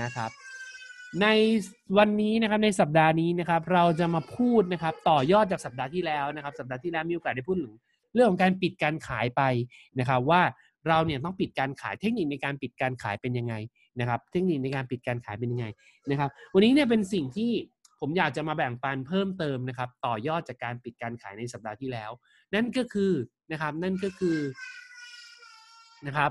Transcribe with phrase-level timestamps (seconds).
[0.00, 0.30] นะครับ
[1.22, 1.26] ใน
[1.98, 7.72] วันนี้นะครับในสัปดาห์นี้นะครับ เราจะมาพูดนะครับ ต่อยอดจากสัปดาห์ที่แล้วนะครับ สัปดาห์ที่แล้วมีโอกาสได้พูดถึง
[8.14, 9.42] เรื่องของการปิดการขายไป
[9.98, 10.42] นะครับ ว่า
[10.88, 13.54] เราเนี่ยต้องปิดการขายเทคนิคในการปิดการขายเป็นยังไง
[14.00, 15.66] นะครับ เทคนิคในการปิดการขายเป็นยังไง
[16.10, 17.50] นะครับ วันนี้เนี่ยเป็นสิ่งที่
[18.00, 22.10] ผมอยากจะมาแบ่งปันเพิ่มเติมนะครับ ต่อยอดจากการปิดการขายในสัปดาห์ที่แล้ว
[22.54, 23.12] นั่นก็คือ
[23.52, 24.38] นะครับนั่นก็คือ
[26.06, 26.30] นะครับ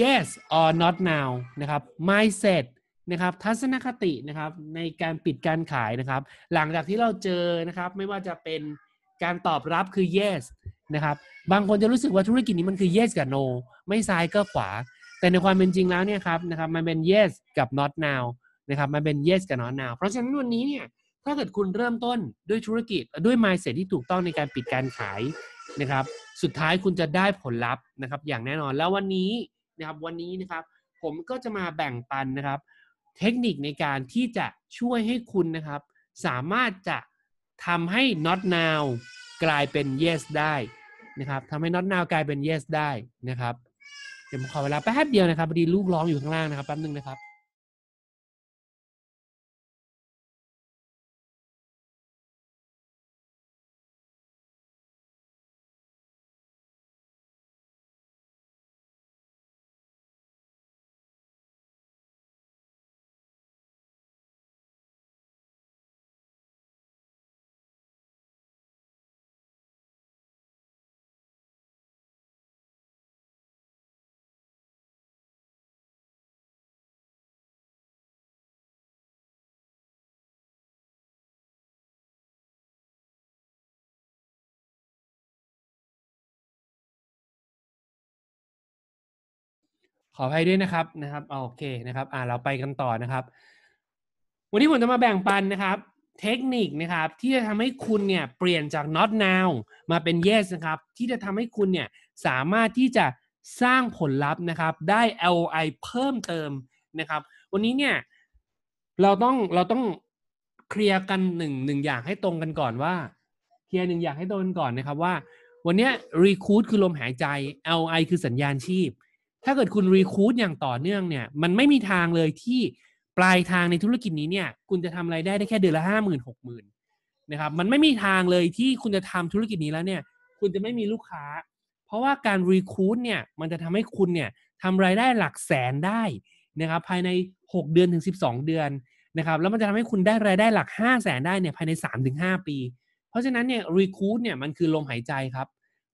[0.00, 0.26] yes
[0.58, 1.28] or not now
[1.60, 2.64] นะครับ mindset
[3.10, 6.22] นะครับทัศนคตินะครับในการปิดการขายนะครับ
[6.54, 8.60] หลังจากที่เราเจอนะครับไม่ว่าจะเป็น
[9.22, 10.42] การตอบรับคือ yes
[10.94, 11.16] นะครับ
[11.52, 13.44] บางคนจะรู้สึกว่าธุรกิจนี้มันคือ yes กับ no
[13.88, 14.70] ไม่ซ้ายก็ขวา
[15.20, 18.22] แต่ในความเป็นจริงแล้วเนี่ยครับนะครับมันเป็น yes กับ not now
[18.70, 20.84] นะครับมันเป็น yes กับ not now เพราะฉะนั้นวันนี้เนี่ย
[21.24, 22.18] ถ้าเกิดคุณเริ่มต้น
[22.50, 25.20] ด้วยธุรกิจด้วย mindset ที่ถูกต้องในการปิดการขาย
[25.80, 26.04] นะครับ
[26.42, 29.30] สุดท้ายคุณจะได้ผลลัพธ์นะครับอย่างแน่นอนแล้ววันนี้
[29.78, 30.62] นะครับวันนี้นะครับ
[31.02, 32.60] ผมก็จะมาแบ่งปันนะครับ
[33.18, 34.46] เทคนิคในการที่จะ
[34.78, 35.80] ช่วยให้คุณนะครับ
[36.26, 36.98] สามารถจะ
[37.66, 38.82] ทำให้ not now
[39.44, 40.54] กลายเป็น yes ได้
[41.20, 42.90] นะครับทำให้ not now กลายเป็น yes ได้
[43.28, 43.54] นะครับ
[44.26, 47.18] เดี๋ยวผมขอเวลาแป๊บเดียวนะครับพอดีลูกร้องอยู่ข้างล่างนะครับแป๊บนึงนะครับ
[90.20, 93.24] ขออภัยด้วยนะครับนะครับโอเคนะครับ อ่าเราไปกันต่อนะครับ
[94.52, 95.76] วันนี้ผมจะมาแบ่งปันนะครับ
[96.20, 99.48] เทคนิคนะครับ ที่จะทำให้คุณเนี่ยเปลี่ยนจาก not now
[99.90, 101.88] มาเป็น yes นะครับ ที่จะทำให้คุณเนี่ย
[102.26, 103.06] สามารถที่จะ
[103.62, 105.02] สร้างผลลัพธ์นะครับ ได้
[105.34, 106.50] LOI เพิ่มเติม
[107.00, 107.94] นะครับ วันนี้เนี่ย
[109.02, 109.82] เราต้องเราต้อง
[110.70, 112.94] เคลียร์กันหนึ่งหนึ่งอย่างให้ตรงกันก่อนว่า
[113.66, 115.14] เคลียร์หนึ่งอย่างให้ตรงกันก่อนนะครับว่า
[115.66, 115.88] วันนี้
[116.24, 117.26] recruit คือลมหายใจ
[117.80, 118.90] LI คือสัญญาณชีพ
[119.44, 122.60] ถ้าเกิดคุณ recruit อย่างต่อเนื่องเนี่ย มันไม่มีทางเลยที่
[123.18, 126.64] ปลายทางในธุรกิจนี้เนี่ย คุณจะทำไรายได้ได้แค่เดือนละห้าหมื่นหกหมื่น
[127.32, 130.00] นะครับ มันไม่มีทางเลยที่คุณจะทำธุรกิจนี้แล้วเนี่ย
[130.40, 131.24] คุณจะไม่มีลูกค้า
[131.86, 134.30] เพราะว่าการ recruit เนี่ย มันจะทำให้คุณเนี่ย
[134.62, 136.02] ทำรายได้หลักแสนได้
[136.60, 137.08] นะครับ ภายใน
[137.44, 138.70] 6 เดือนถึง 12 เดือน
[139.18, 141.72] นะครับ แล้วมันจะทำให้คุณได้รายได้หลัก 5 0 0แสนได้เนี่ยภายใน
[142.14, 142.56] 3-5 ปี
[143.10, 145.48] เพราะฉะนั้นเนี่ย recruit เนี่ยมันคือลมหายใจครับ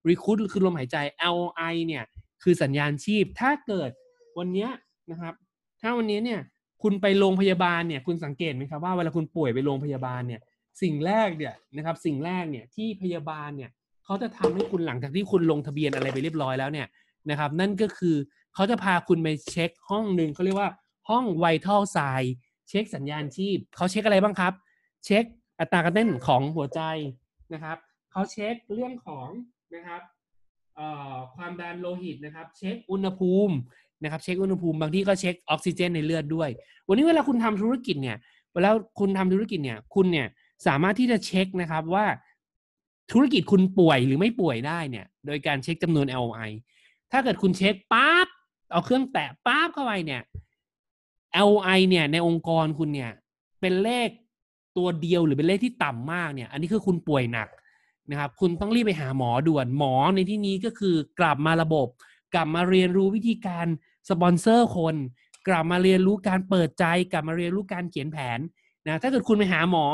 [0.09, 0.97] recruit คือลมหายใจ
[1.37, 2.05] LI เนี่ย
[2.45, 3.91] คือสัญญาณชีพ ถ้าเกิด
[4.39, 4.69] วันนี้
[5.11, 5.35] นะครับ
[5.81, 6.41] ถ้าวันนี้เนี่ย
[6.83, 10.41] คุณไปโรงพยาบาลเนี่ยคุณสังเกตไหมครับว่าเวลาคุณป่วยไปโรงพยาบาลเนี่ย
[10.83, 13.71] สิ่งแรกเนี่ยนะครับสิ่งแรกเนี่ยที่พยาบาลเนี่ย
[14.05, 16.87] เขาจะทำให้คุณหลังจากที่คุณลงทะเบียนอะไรไปเรียบร้อยแล้วเนี่ย
[17.31, 18.17] นะครับ นั่นก็คือ
[18.55, 20.71] เขาจะพาคุณไปเช็คห้องหนึ่งเขาเรียกว่า
[21.09, 22.25] ห้อง vital sign
[22.69, 24.53] เช็คสัญญาณชีพเขาเช็คอะไรบ้างครับ
[25.05, 25.25] เช็ค
[25.61, 26.81] อัตราการเต้นของหัวใจ
[27.53, 27.77] นะครับ
[28.13, 29.29] เขาเช็คเรื่องของ
[29.75, 30.03] นะครับ
[31.37, 33.55] ความดันโลหิตนะครับ เช็คอุณหภูมิ
[34.03, 36.51] นะครับ เช็คอุณหภูมิบางทีก็เช็คออกซิเจนในเลือดด้วย
[36.89, 38.17] วันนี้เวลาคุณทำธุรกิจเนี่ย
[38.55, 40.27] เวลาคุณทำธุรกิจเนี่ย คุณเนี่ย
[40.67, 42.07] สามารถที่จะเช็คนะครับว่า
[43.13, 46.51] ธุรกิจคุณป่วยหรือไม่ป่วยได้เนี่ย โดยการเช็คจำนวน LOI
[47.13, 48.29] ถ้าเกิดคุณเช็คปั๊บ
[48.71, 50.23] เอาเครื่องแตะปั๊บเข้าไปเนี่ย
[51.47, 53.11] LOI เนี่ยในองค์กรคุณเนี่ย
[53.61, 54.09] เป็นเลข
[54.77, 57.49] ตัวเดียวหรือเป็นเลขที่ต่ำมากเนี่ย อันนี้คือคุณป่วยหนัก
[58.11, 61.89] นะครับคุณต้องรีบไปหาหมอด่วนหมอในที่นี้ก็คือกลับมาระบบ
[62.35, 63.67] กลับมาเรียนรู้วิธีการ
[64.11, 64.95] สปอนเซอร์คน
[65.49, 68.39] กลับมาเรียนรู้การเปิดใจ กลับมาเรียนรู้การเขียนแผน
[68.87, 69.87] นะถ้าเกิดคุณไปหาหมอ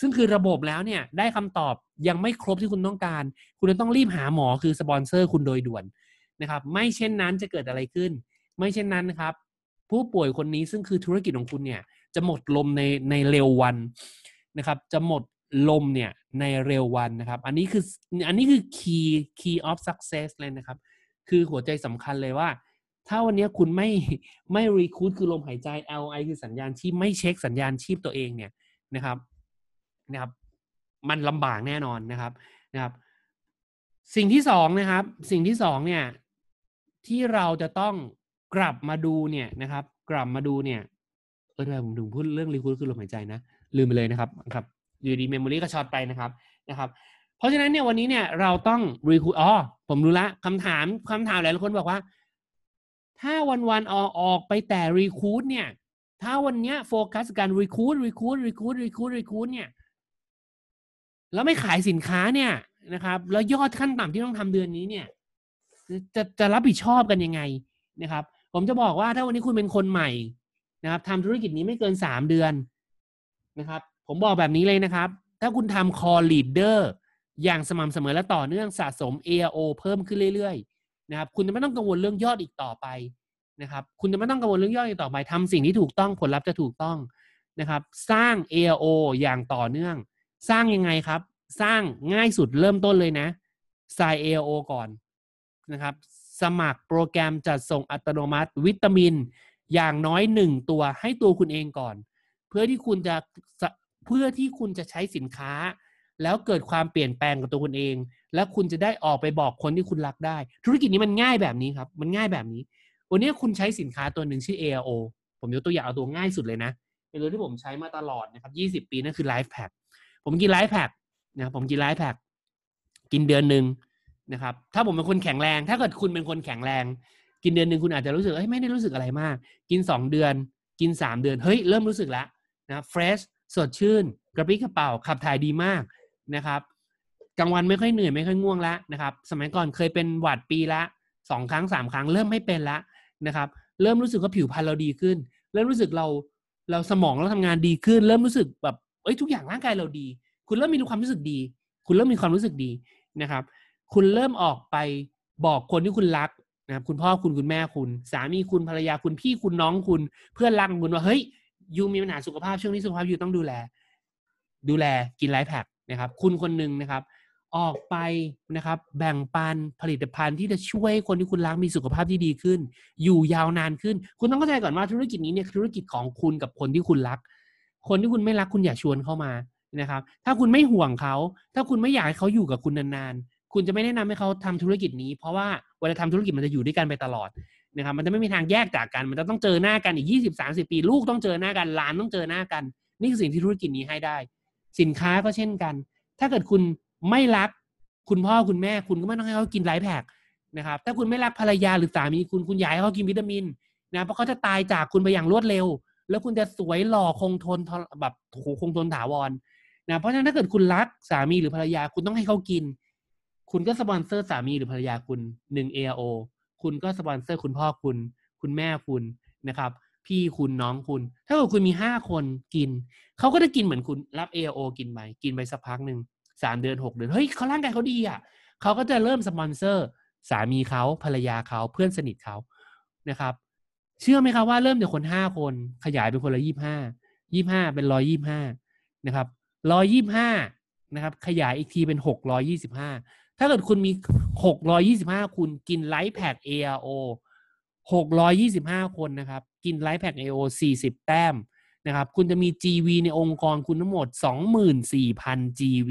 [0.00, 1.74] ซึ่งคือระบบแล้วเนี่ยได้คำตอบ
[2.08, 3.24] ยังไม่ครบที่คุณต้องการ
[3.58, 5.84] คุณจะต้องรีบหาหมอคือสปอนเซอร์คุณโดยด่วน
[6.40, 8.10] นะครับ ไม่เช่นนั้นจะเกิดอะไรขึ้น
[8.58, 9.34] ไม่เช่นนั้นนะครับ
[9.90, 11.82] ผู้ป่วยคนนี้ซึ่งคือธุรกิจของคุณเนี่ย
[12.14, 13.76] จะหมดลมในในเร็ววัน
[14.58, 15.22] นะครับ จะหมด
[15.68, 16.10] ลมเนี่ย
[16.40, 17.82] ในเร็ววันนะครับ อันนี้คือ
[18.28, 19.08] อันนี้คือ key
[19.40, 20.78] key of success เลยนะครับ
[21.28, 22.48] คือหัวใจสำคัญเลยว่า
[23.08, 23.88] ถ้าวันนี้คุณไม่
[24.52, 25.68] ไม่ recruit คือลมหายใจ
[26.02, 28.50] LI คือสัญญาณชีพไม่เช็คสัญญาณชีพตัวเองเนี่ย
[28.94, 29.16] นะครับ
[30.12, 30.30] นะครับ
[31.08, 32.32] มันลำบากแน่นอนนะครับ
[32.74, 32.92] นะครับ
[34.16, 36.04] สิ่งที่สองนะครับ สิ่งที่สองเนี่ย
[37.06, 37.94] ที่เราจะต้อง
[38.54, 40.80] กลับมาดูเนี่ยนะครับ กลับมาดูเนี่ย
[41.52, 43.40] เออทำไมผมถึงพูดเรื่อง recruit คือลมหายใจนะ
[43.76, 44.64] ลืมไปเลยนะครับครับ
[45.04, 46.30] อยู่ดี memory ก็ short ไปนะครับ
[46.70, 46.88] นะครับ
[47.38, 48.80] เพราะฉะนั้นเนี่ยวันนี้เนี่ยเราต้อง
[49.10, 49.52] recruit อ๋อ
[49.88, 51.98] ผมรู้ละคำถามคำถามหลายคนบอกว่า
[53.20, 55.66] ถ้าวันวันออกออกไปแต่ recruit เนี่ย
[56.22, 59.68] ถ้าวันเนี้ยโฟกัสการรีคูดรีคูดรีคูดรีคูดรีคูดเนี่ย
[61.34, 62.52] แล้วไม่ขายสินค้าเนี่ย
[62.94, 65.06] นะครับ แล้วยอดขั้นต่ำที่ต้องทำเดือนนี้เนี่ย
[66.14, 67.40] จะจะรับผิดชอบกันยังไง
[68.02, 68.24] นะครับ
[68.54, 70.10] ผมจะบอกว่าถ้าวันนี้คุณเป็นคนใหม่
[70.84, 72.52] นะครับทำธุรกิจนี้ไม่เกินสามเดือน
[73.58, 75.08] นะครับ ผมบอกแบบนี้เลยนะครับ
[75.40, 76.78] ถ้าคุณทำ call leader
[77.44, 82.86] อย่างสม่ำเสมอและต่อเนื่องสะสม AO เพิ่มขึ้นเรื่อยๆนะครับ คุณจะไม่ต้องกังวลเรื่องยอดอีกต่อไป
[83.62, 86.98] นะครับ คุณจะไม่ต้องกังวลเรื่องยอดอีกต่อไปทำสิ่งที่ถูกต้องผลลัพธ์จะถูกต้อง
[87.60, 88.84] นะครับ สร้าง AO
[89.20, 89.96] อย่างต่อเนื่อง
[90.48, 91.20] สร้างยังไงครับ
[91.60, 91.80] สร้าง
[92.12, 93.28] ง่ายสุดเริ่มต้นเลยนะ
[93.96, 94.88] ใส่ AO ก่อน
[95.72, 95.94] นะครับ
[96.40, 99.14] สมัครโปรแกรมจัดส่งอัตโนมัติ วิตามิน
[99.74, 101.94] อย่างน้อยหนึ่งตัวให้ตัวคุณเองก่อน
[102.48, 103.16] เพื่อที่คุณจะ
[104.06, 105.52] เพื่อที่คุณจะใช้สินค้า
[106.22, 107.96] แล้วเกิดความเปลี่ยนแปลงกับตัวคุณเอง
[108.34, 112.62] และคุณจะได้ออกไปบอกคนที่คุณรักได้ ธุรกิจนี้มันง่ายแบบนี้ครับ มันง่ายแบบนี้
[113.10, 114.90] วันนี้คุณใช้สินค้าตัวหนึ่งชื่อ ARO
[115.40, 116.70] ผมยกตัวอย่างเอาตัวง่ายสุดเลยนะ
[117.10, 118.48] เป็นตัวที่ผมใช้มาตลอดนะครั
[118.78, 119.70] บ20 ปีนั่นคือ Life Pack
[120.24, 120.90] ผมกิน Life Pack
[121.36, 122.16] นะผมกิน Life Pack
[123.12, 123.64] กินเดือนหนึ่ง
[124.32, 126.84] นะครับ ถ้าผมเป็นคนแข็งแรง ถ้าเกิดคุณเป็นคนแข็งแรง
[127.44, 129.36] กินเดือนหนึ่งคุณอาจจะรู้สึกเฮ้ยไม่ได้รู้สึกอะไรมาก
[129.70, 130.34] กิน 2 เดือน
[130.80, 132.26] กิน 3 เดือน เฮ้ย เริ่มรู้สึกแล้ว
[132.68, 133.18] นะเฟรช
[133.54, 134.04] สดชื่น
[134.36, 135.82] กระปรี้กระเป๋าขับถ่ายดีมาก
[136.34, 136.60] นะครับ
[137.38, 140.82] กลางวันไม่ค่อยเหนื่อยไม่ค่อยง่วงแล้วนะครับ สมัยก่อนเคยเป็นหวัดปีละ
[141.30, 142.80] สองครั้งสามครั้งเริ่มไม่เป็นล้ว
[143.26, 143.48] นะครับ
[143.82, 145.16] เริ่มรู้สึกว่าผิวพรรณเราดีขึ้น
[145.52, 146.06] เริ่มรู้สึกเรา
[146.70, 150.06] เราสมองเราทำงานดีขึ้น เริ่มรู้สึกแบบเอ้ยทุกอย่างร่างกายเราดี
[150.48, 151.38] คุณเริ่มมีความรู้สึกดี
[151.86, 152.70] คุณเริ่มมีความรู้สึกดี
[153.22, 153.42] นะครับ
[153.94, 154.76] คุณเริ่มออกไป
[155.46, 156.30] บอกคนที่คุณรัก
[156.66, 160.00] นะครับคุณพ่อคุณคุณแม่คุณ สามีคุณภรรยาคุณพี่คุณน้องคุณ
[160.34, 161.20] เพื่อนรักคุณว่าเฮ้ย
[161.76, 163.52] ยูมีปัญหาสุขภาพช่วงนี้สุขภาพยูต้องดูแล
[164.68, 164.84] ดูแล
[165.20, 167.02] กินไลฟ์แพคนะครับ คุณคนหนึ่งนะครับ
[167.56, 167.96] ออกไป
[168.56, 172.60] นะครับ แบ่งปันผลิตภัณฑ์ที่จะช่วยคนที่คุณรักมีสุขภาพที่ดีขึ้น
[173.02, 177.18] อยู่ยาวนานขึ้น คุณต้องเข้าใจก่อนว่าธุรกิจนี้เนี่ยธุรกิจของคุณกับคนที่คุณรัก
[177.88, 179.32] คนที่คุณไม่รักคุณอย่าชวนเข้ามา
[179.80, 181.14] นะครับ ถ้าคุณไม่ห่วงเขา
[181.54, 185.46] ถ้าคุณไม่อยากให้เขาอยู่กับคุณนานๆคุณจะไม่แนะนำให้เขาทำธุรกิจนี้ เพราะว่า
[185.80, 187.28] เวลาทำธุรกิจมันจะอยู่ด้วยกันไปตลอด
[187.76, 192.62] นะครับมันจะไม่มีทางแยกจากกัน มันจะต้องเจอหน้ากันอีกยี่สิบสาสิปี ลูกต้องเจอหน้ากันหลานต้องเจอหน้ากัน
[193.00, 194.16] นี่คือสิ่งที่ธุรกิจนี้ให้ได้
[194.80, 195.74] สินค้าก็เช่นกัน
[196.20, 196.62] ถ้าเกิดคุณ
[197.10, 197.50] ไม่รัก
[198.10, 200.02] คุณพ่อคุณแม่คุณก็ไม่ต้องให้เขากินไลฟ์แพค
[200.56, 203.44] นะครับถ้าคุณไม่รักภรรยาหรือสามีคุณคุณอยากให้เขากินวิตามิน
[203.94, 205.66] นะเพราะเขาจะตายจากคุณไปอย่างรวดเร็ว
[206.10, 207.58] แล้วคุณจะสวยหล่อคงทน
[208.00, 209.30] แบบโหคงทนถาวร
[209.88, 212.64] นะเพราะฉะนั้นถ้าเกิดคุณรักสามีหรือภรรยาคุณต้องให้เขากิน
[213.50, 215.20] คุณก็สปอนเซอร์สามีหรือภรรยาคุณ
[215.54, 216.00] หนึ่ง AO
[216.64, 217.96] คุณก็สปอนเซอร์คุณพ่อคุณ
[218.42, 219.02] คุณแม่คุณ
[219.48, 219.70] นะครับ
[220.06, 222.24] พี่คุณน้องคุณ ถ้าเกิดคุณมีห้าคน
[222.54, 222.70] กิน
[223.18, 225.98] เขาก็จะกินเหมือนคุณรับ AO กินไปกินไปสักพักหนึ่ง
[226.42, 228.18] สามเดือนหกเดือนเฮ้ยเขาร่างกายเขาดีอะ
[228.62, 229.86] เขาก็จะเริ่มสปอนเซอร์
[230.30, 232.36] สามีเขาภรรยาเขาเพื่อนสนิทเขา
[233.10, 233.34] นะครับ
[234.00, 236.76] เชื่อไหมครับว่าเริ่มจากคนห้าคนขยายเป็นคนละยี่ห้า
[237.34, 238.40] ยี่ห้าเป็นร้อยยี่ห้า
[239.06, 239.26] นะครับ
[239.72, 240.28] ร้อยยี่ห้า
[240.94, 242.90] นะครับ ขยายอีกทีเป็นหกร้อยี่สิบห้า
[243.38, 243.92] ถ้าเกิดคุณมี
[244.44, 246.88] หกร้อยี่สิบห้าคุณกินไลฟ์แพค ARO
[247.94, 251.34] หกร้อยี่สิบห้าคนนะครับ กินไลฟ์แพค AO สี่สิบแต้ม
[251.86, 255.90] นะครับ คุณจะมี GV ในองค์กรคุณทั้งหมดสองหมื่นสี่พัน GV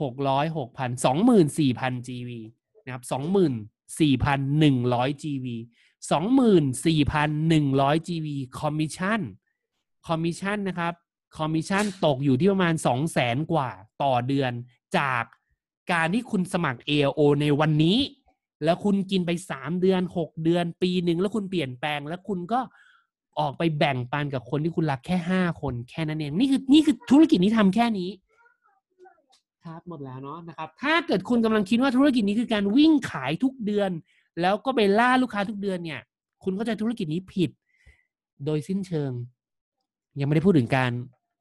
[0.00, 2.30] หกร้อยหกพันสองหมื่นสี่พัน GV
[2.84, 3.54] นะครับสองหมื่น
[4.00, 5.46] สี่พันหนึ่งร้อย GV
[6.10, 8.26] สองหมื่นสี่พันหนึ่งร้อย GV
[8.58, 9.20] คอมมิชชั่น
[10.06, 10.94] คอมมิชชั่นนะครับ
[11.38, 13.70] คอมมิชชั่นตกอยู่ที่ประมาณสองแสนกว่า
[14.02, 14.52] ต่อเดือน
[14.98, 15.24] จาก
[15.90, 17.98] การที่คุณสมัคร AO ในวันนี้
[18.64, 22.60] แล้วคุณกินไปสามเดือนหกเดือน ปีหนึ่งแล้วคุณเปลี่ยนแปลง แล้วคุณก็
[23.38, 28.10] ออกไปแบ่งปันกับคนที่คุณรักแค่ห้าคนแค่นั้นเองนี่คือนี่คือธุรกิจนี้ทำแค่นี้
[29.64, 33.90] ครับหมดแล้วเนาะนะครับ ถ้าเกิดคุณกำลังคิดว่าธุรกิจนี้คือการวิ่งขายทุกเดือน
[34.40, 36.00] แล้วก็ไปล่าลูกค้าทุกเดือนเนี่ย
[36.44, 37.50] คุณก็จะธุรกิจนี้ผิด
[38.44, 39.10] โดยสิ้นเชิง
[40.20, 40.90] ยังไม่ได้พูดถึงการ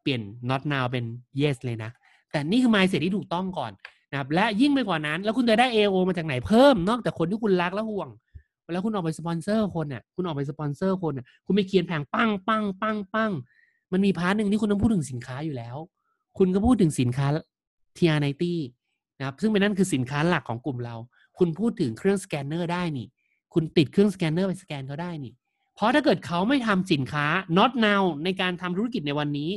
[0.01, 1.05] เปลี่ยน not now เป็น
[1.41, 1.91] yes เลยนะ
[2.31, 3.71] แต่นี่คือ mindset ที่ถูกต้องก่อน
[4.11, 8.09] นะครับและยิ่งไปกว่านั้น แล้วคุณจะได้ AO มาจากไหนเพิ่มนอกจากคนที่คุณรักและห่วง
[8.73, 13.31] แล้วคุณออกไปสปอนเซอร์คนเนี่ยคุณออกไปสปอนเซอร์คนเนี่ยคุณไปเขียนแผนปังปังปังปัง
[13.91, 15.77] มันมี part หนึ่งที่คุณต้องพูดถึงสินค้าอยู่แล้ว
[16.37, 17.27] คุณก็พูดถึงสินค้า
[17.97, 18.43] TR90
[19.17, 20.95] นะครับซึ่งเป็นนั่นคือสินค้าหลักของกลุ่มเรา
[21.37, 23.07] คุณพูดถึงเครื่องสแกนเนอร์ได้นี่
[23.53, 25.33] คุณติดเครื่องสแกนเนอร์ไปสแกนเขาได้นี่
[25.75, 27.25] เพราะถ้าเกิดเขาไม่ทำสินค้า
[27.57, 29.51] not now ในการทำธุรกิจในวันนี้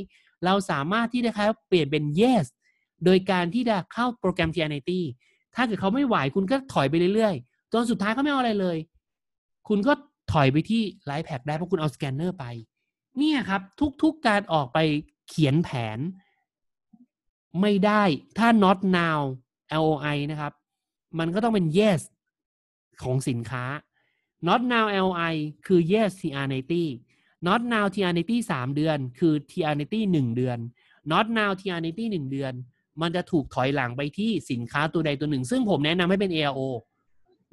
[0.45, 1.31] เราสามารถที่จะ
[1.67, 2.45] เปลี่ยนเป็น yes
[3.05, 4.91] โดยการที่จะเข้าโปรแกรม TR90
[5.55, 8.77] ถ้าเกิดเขาไม่ไหวคุณก็ถอยไปเรื่อยๆ จนสุดท้ายเขาไม่เอาอะไรเลย
[9.67, 9.93] คุณก็
[10.31, 12.45] ถอยไปที่ LifePak ได้เพราะคุณเอาสแกนเนอร์ไป
[13.17, 13.61] เนี่ยครับ
[14.01, 14.77] ทุกๆการออกไป
[15.29, 15.99] เขียนแผน
[17.61, 18.03] ไม่ได้
[18.37, 19.19] ถ้า not now
[19.83, 20.53] LOI นะครับ
[21.19, 22.01] มันก็ต้องเป็น yes
[23.03, 23.65] ของสินค้า
[24.47, 25.35] not now LOI
[25.65, 26.73] คือ yes tr90
[27.47, 30.57] not now tr90 สามเดือน คือ tr90 หนึ่งเดือน
[31.11, 32.53] not now tr90 หนึ่งเดือน
[33.01, 36.61] มันจะถูกถอยหลังไปที่สินค้าตัวใดตัวหนึ่ง ซึ่งผมแนะนำให้เป็น ARO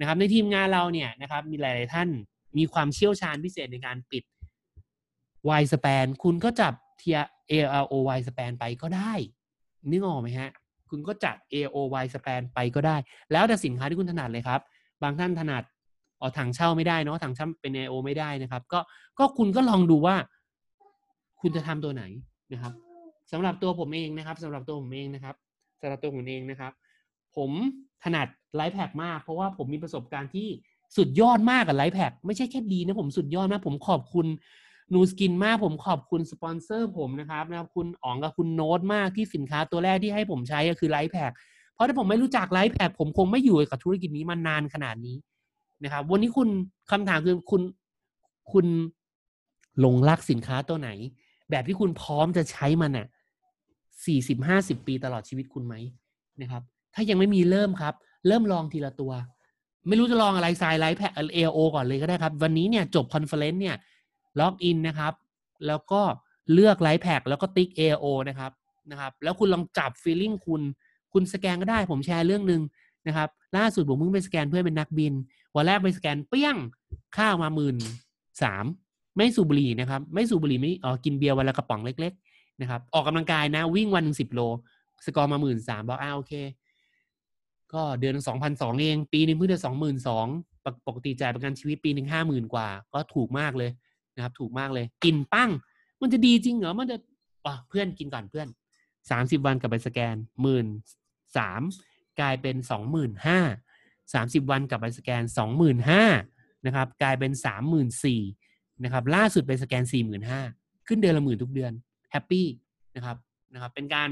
[0.00, 2.08] นะครับ ในทีมงานเราเนี่ยนะครับมีหลาย ๆ ท่าน
[2.58, 4.24] มีความเชี่ยวชาญพิเศษในการปิด
[5.60, 7.18] Y span คุณก็จับเทีย
[7.50, 9.12] ARO Y span ไปก็ได้
[9.90, 10.50] นึกออกไหมฮะ
[10.90, 12.96] คุณก็จัด AOY span ไปก็ได้
[13.32, 14.60] แล้วแต่สินค้าที่คุณถนัดเลยครับ
[15.02, 15.64] บางท่านถนัด
[16.20, 18.80] อ๋อถังเช่าไม่ได้เนาะถังเช่าเป็น AO ไม่ได้นะครับ ก็
[19.18, 20.16] ก็คุณก็ลองดูว่า
[21.40, 22.04] คุณจะทำตัวไหน
[22.52, 22.72] นะครับ
[23.32, 25.34] สำหรับตัวผมเองนะครับสำหรับตัวผมเองนะครับ
[25.80, 26.72] สำหรับตัวผมเองนะครับ
[27.36, 27.50] ผม
[28.04, 30.48] ถนัดไลฟ์แพคมาก เพราะว่าผมมีประสบการณ์ที่
[30.96, 34.26] สุดยอดมากกับ LifePak ไม่ใช่แค่ดีนะผมสุดยอดมากผมขอบคุณ
[34.92, 41.30] Nu Skin มากผมขอบคุณสปอนเซอร์ผมนะครับนะครับคุณอ๋องกับคุณโน้ตมากที่สินค้าตัวแรกที่ให้ผมใช้ก็คือ LifePak
[41.74, 45.16] เพราะถ้าผมไม่รู้จัก LifePak ผมคงไม่อยู่กับธุรกิจนี้มานานขนาดนี้
[45.84, 46.48] นะครับ วันนี้คุณ
[46.90, 47.62] คำถามคือคุณ
[48.52, 48.66] คุณ
[49.80, 50.90] หลงรักสินค้าตัวไหน
[51.50, 53.06] แบบที่คุณพร้อมจะใช้มันอะ
[54.06, 55.74] สี่สิบห้าสิบปีตลอดชีวิตคุณไหม
[56.40, 56.62] นะครับ
[56.94, 57.94] ถ้ายังไม่มีเริ่มครับ
[58.26, 59.12] เริ่มลองทีละตัว
[59.88, 63.76] ไม่รู้จะลองอะไรไซ LifePak AO ก่อนเลยก็ได้ครับ วันนี้เนี่ยจบ conference เนี่ย
[64.40, 65.12] login นะครับ
[65.66, 66.02] แล้วก็
[66.52, 68.52] เลือก LifePak แล้วก็ติ๊ก AO นะครับ
[68.90, 70.62] นะครับ แล้วคุณลองจับ feeling คุณ
[71.12, 72.62] คุณสแกนก็ได้ผมแชร์เรื่องหนึ่ง
[73.06, 75.12] นะครับ ล่าสุดผมเพิ่งไปสแกนเพื่อนเป็นนักบิน
[75.56, 76.56] วันแรกไปสแกนเปี้ยง
[77.16, 77.76] ค่าวมาหมื่น
[78.42, 78.64] สาม
[79.16, 82.14] ไม่สูบบุหรี่นะครับ ไม่สูบบุหรี่ไม่อ๋อกินเบียร์วันละกระป๋องเล็ก
[82.60, 84.40] นะครับ ออกกำลังกายนะวิ่งวันหนึ่งสิบโล
[85.06, 86.32] สกอร์มาหมื่นสามบอกอ้าโอเค
[87.74, 90.26] ก็เดือนสองพันสองเอง ปีนึงเพิ่งได้สองหมื่นสอง
[90.86, 93.70] ปกติจ่ายประกันชีวิตปีหนึ่งห้าหมื่นกว่า ก็ถูกมากเลย
[94.16, 95.50] นะครับ ถูกมากเลย กินปั้ง
[96.00, 96.96] มันจะดีจริงเหรอมันจะ
[97.68, 98.48] เพื่อนกินก่อนเพื่อน
[99.10, 100.66] สามสิบวันกลับไปสแกนหมื่น
[101.36, 101.62] สาม
[102.20, 103.40] กลายเป็นสองหมื่นห้า
[104.14, 106.04] สามสิบวันกลับไปสแกนสองหมื่นห้า
[106.66, 108.20] นะครับ กลายเป็นสามหมื่นสี่
[108.84, 110.40] นะครับ ล่าสุดไปสแกนสี่หมื่นห้า
[110.86, 111.72] ขึ้นเดือนละหมื่นทุกเดือน
[112.12, 112.46] happy
[112.96, 113.16] นะครับ
[113.54, 114.08] นะครับ เป็นการ